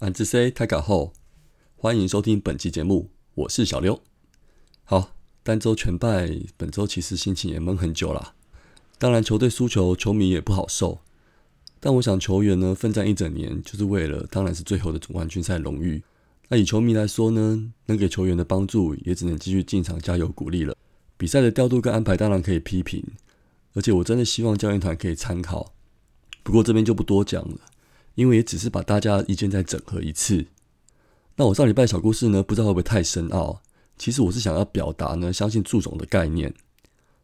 [0.00, 1.12] 俺自 C 开卡后，
[1.76, 4.02] 欢迎收听本期节目，我是小刘。
[4.82, 8.34] 好，单周全败，本周其实心情也闷很久啦。
[8.98, 10.98] 当然，球队输球，球迷也不好受。
[11.78, 16.02] 但我想，球员呢奋战一整年，就是为了当然是最后的总冠军赛荣誉。
[16.48, 20.76] 那以球迷来说呢，能给球员的帮助，也只能继续进场加油鼓励了。
[21.16, 23.02] 比赛的调度跟安排当然可以批评，
[23.74, 25.72] 而且我真的希望教练团可以参考。
[26.42, 27.58] 不过这边就不多讲了，
[28.14, 30.46] 因为也只是把大家意见再整合一次。
[31.36, 33.60] 那我上礼拜小故事呢，不知道会不会太深奥？
[33.98, 36.54] 其实我是想要表达呢，相信祝总的概念。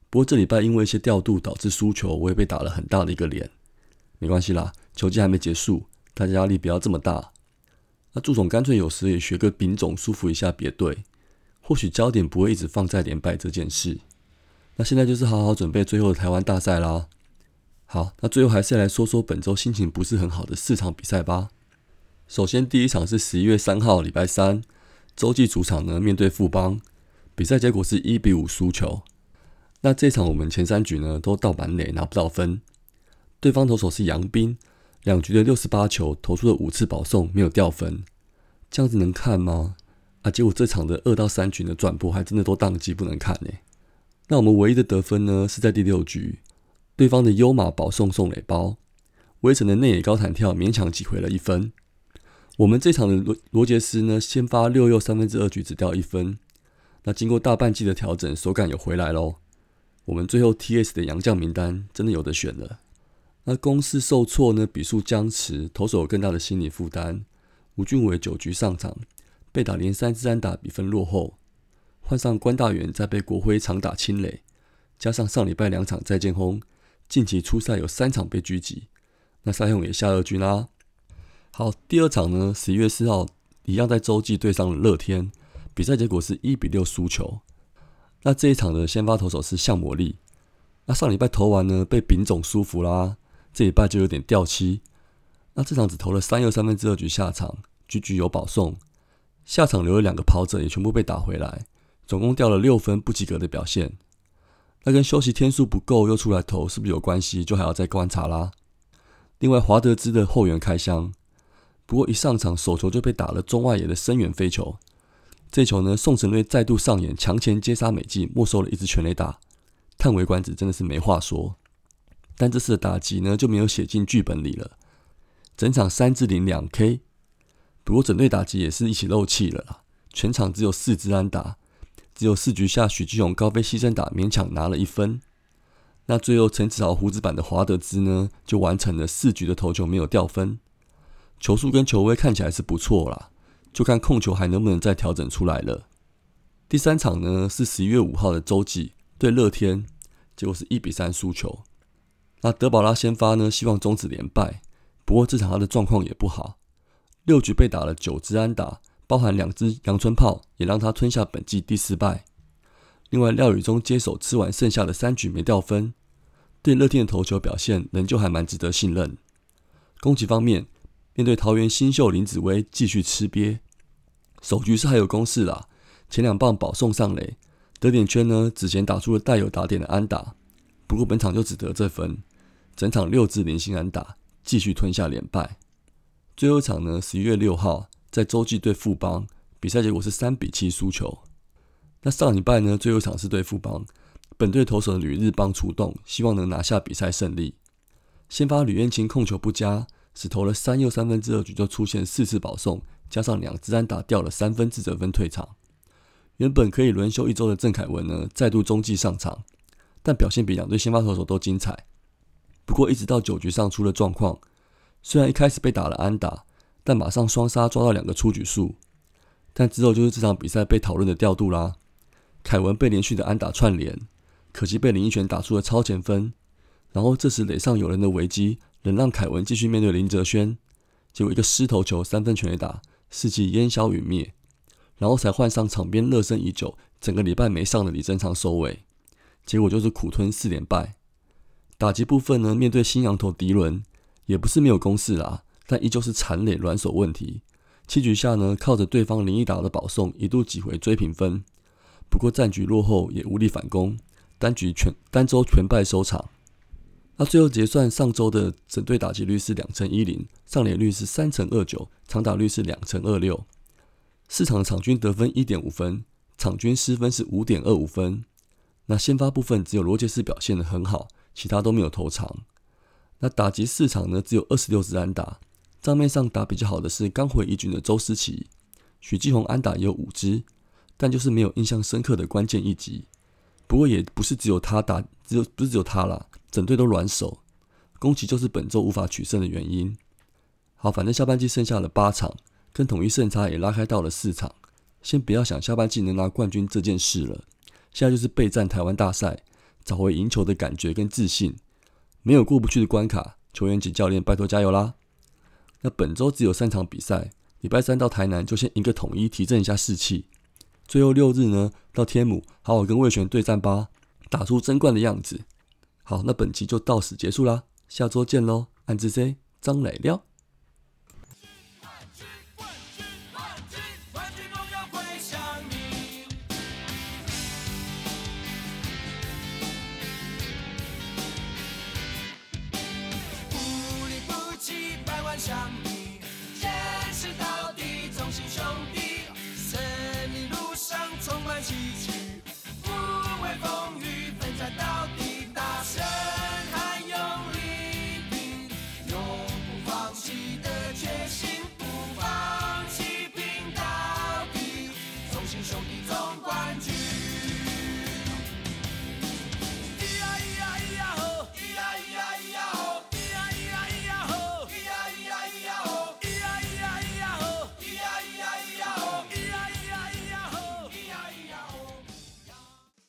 [0.09, 3.51] 不过这礼拜因为一些调度导致输球，我也被打了很大的一个脸。
[4.19, 7.33] 没关系啦，球季还没结束，大家压力不要这么大。
[8.13, 11.05] 那祝总干脆有时也学个丙种，舒服一下别队，
[11.61, 14.01] 或许焦点不会一直放在连败这件事。
[14.75, 17.07] 那现在就是好好准备最后的台湾大赛啦。
[17.93, 21.49] 好，那最后还是来说说本周心情不是很好的四场比赛吧。
[22.29, 24.63] 首先第一场是十一月三号礼拜三，
[25.17, 26.81] 洲际主场呢面对富邦，
[27.35, 29.03] 比赛结果是一比五输球。
[29.81, 32.61] 那这场我们前三局呢都倒满垒，拿不到分。
[33.41, 34.57] 对方投手是杨斌，
[35.03, 38.05] 两局的六十八球投出了五次保送，没有掉分，
[38.71, 39.75] 这样子能看吗？
[40.23, 43.51] 啊，结果这场的二到三局的转播还真的都宕机不能看呢。
[44.29, 46.39] 那我们唯一的得分呢是在第六局，
[47.01, 48.77] 对方的优马保送送垒包，
[49.41, 51.73] 威城的内野高弹跳勉强挤回了一分。
[52.59, 56.39] 我们这场的罗罗杰斯呢先发六又三分之二局只掉一分，
[57.05, 59.37] 那经过大半季的调整，手感有回来喽。
[60.05, 62.81] 我们最后 T.S 的洋将名单真的有的选了。
[63.45, 64.67] 那攻势受挫呢？
[64.67, 67.25] 比数僵持，投手有更大的心理负担。
[67.77, 68.95] 吴俊伟九局上场，
[69.51, 71.39] 被打连三支安打，比分落后。
[72.03, 74.43] 换上关大元，再被国辉长打清垒，
[74.99, 76.61] 加上上礼拜两场再见轰，
[77.11, 78.85] 近期初赛有三场被狙击。
[79.43, 80.69] 那赛勇也下二军啦。
[81.53, 83.27] 好，第二场呢，十一月四号
[83.65, 85.33] 一样在洲际对上了乐天，
[85.75, 87.41] 比赛结果是一比六输球。
[88.23, 90.19] 那这一场的先发投手是向魔力。
[90.87, 93.17] 那上礼拜投完呢，被丙总舒服啦。
[93.53, 94.81] 这礼拜就有点掉漆，
[95.55, 98.77] 那这场只投了三又三分之二局下场，局局有保送，
[99.45, 101.67] 下场留了两个跑者也全部被打回来，
[102.07, 103.99] 总共掉了六分不及格的表现。
[104.85, 107.45] 那跟休息天数不够又出来投是不是有关系？
[107.45, 108.51] 就还要再观察啦。
[109.39, 111.13] 另外华德兹的后援开箱，
[111.87, 114.77] 不过一上场手球就被打了中外野的深远飞球，
[115.51, 119.39] 这球呢宋承瑞再度上演强前接杀美技，没收了一支全垒打，
[119.99, 121.57] 叹为观止，真的是没话说。
[122.37, 124.79] 但这次的打击呢就没有写进剧本里了，
[125.57, 127.01] 整场三支零两 K，
[127.85, 131.59] 不过整队打击也是一起漏气了啦，全场只有四支安打，
[132.21, 135.23] 只有四局下许基勇高飞牺牲打勉强拿了一分，
[136.05, 140.59] 那最后陈子豪胡子版的华德兹呢就完成了四局的投球没有掉分，
[141.39, 143.31] 球速跟球威看起来是不错啦，
[143.73, 145.87] 就看控球还能不能再调整出来了。
[146.69, 149.87] 第三场呢是十一月五号的洲际对乐天，
[150.37, 151.61] 结果是一比三输球。
[152.43, 154.61] 那德保拉先发呢，希望终止连败。
[155.07, 156.59] 不过这场他的状况也不好，
[157.25, 162.25] 六局被打了九支安打，包含两支阳春炮，也让他吞下本季第四败。
[163.09, 165.93] 另外廖宇中接手吃完剩下的三局没掉分，
[166.63, 169.19] 对乐天的投球表现仍旧还蛮值得信任。
[169.99, 170.69] 攻击方面，
[171.15, 173.59] 面对桃园新秀林子威继续吃瘪，
[174.43, 175.67] 首局是还有攻势啦，
[176.09, 177.37] 前两棒保送上垒，
[177.81, 180.37] 得点圈呢之前打出了带有打点的安打，
[180.87, 182.23] 不过本场就只得这分。
[182.77, 184.15] 整场六支零星安打，
[184.45, 185.57] 继续吞下连败。
[186.37, 189.27] 最后一场呢，十一月六号在洲际对富邦，
[189.59, 191.19] 比赛结果是三比七输球。
[192.03, 193.85] 那上礼拜呢，最后一场是对富邦，
[194.37, 197.55] 本队投手的吕日邦出动，希望能拿下比赛胜利。
[198.29, 205.49] 先发吕彦青控球不佳，只投了三又三分之二局就出现四次保送，加上两支安打掉了三分自责分退场。
[206.39, 209.45] 原本可以轮休一周的郑凯文呢，再度中继上场，
[210.03, 211.87] 但表现比两队先发投手都精彩。
[212.65, 214.39] 不过，一直到九局上出了状况，
[215.03, 216.45] 虽然一开始被打了安打，
[216.91, 218.75] 但马上双杀抓到两个出局数。
[219.53, 221.77] 但之后就是这场比赛被讨论的调度啦。
[222.43, 223.97] 凯文被连续的安打串联，
[224.51, 226.33] 可惜被林一拳打出了超前分。
[226.91, 230.59] 然后这时垒上有人的危机，能让凯文继续面对林哲轩，
[231.13, 234.35] 结果一个失头球三分全垒打，士气烟消云灭。
[234.99, 238.83] 然后才换上场边热身已久、整个礼拜没上的李正昌收尾，
[239.47, 240.97] 结果就是苦吞四连败。
[241.79, 243.85] 打击部分呢，面对新羊头迪伦，
[244.27, 247.43] 也不是没有攻势啦，但依旧是残垒软手问题，
[247.87, 251.45] 七局下呢，靠着对方林毅达的保送，一度挤回追平分。
[252.11, 253.97] 不过战局落后，也无力反攻，
[254.37, 256.29] 单局全单周全败收场。
[257.19, 263.45] 那最后结算上周的整队打击率是两成一零，上垒率是三成二九，长打率是两成二六。
[264.29, 266.03] 市场场均得分一点五分，
[266.37, 268.25] 场均失分是五点二五分。
[268.87, 272.39] 那先发部分只有罗杰斯表现的很好，其他都没有投长。
[273.21, 275.39] 那打击市场呢，只有二十六支安打。
[275.81, 278.47] 账面上打比较好的是刚回一军的周思齐，
[279.01, 280.43] 许继宏安打也有五支，
[280.97, 283.07] 但就是没有印象深刻的关键一击。
[283.67, 287.39] 不过也不是只有他打，只有不是只有他啦，整队都软手，
[287.99, 289.97] 攻击就是本周无法取胜的原因。
[290.77, 292.37] 好，反正下半季剩下了八场，
[292.73, 294.55] 跟统一胜差也拉开到了四场。
[295.03, 297.45] 先不要想下半季能拿冠军这件事了，
[297.95, 299.43] 现在就是备战台湾大赛，
[299.83, 301.57] 找回赢球的感觉跟自信。
[302.23, 304.95] 没有过不去的关卡，球员及教练拜托加油啦！
[305.83, 307.31] 那本周只有三场比赛，
[307.61, 310.27] 礼拜三到台南就先一个统一，提振一下士气。
[310.87, 313.89] 最后六日呢，到天母好好跟魏权对战吧，
[314.29, 315.41] 打出争冠的样子。
[316.03, 318.67] 好，那本期就到此结束啦，下周见喽！
[318.87, 320.23] 安之 C 张磊亮。
[335.41, 335.90] 起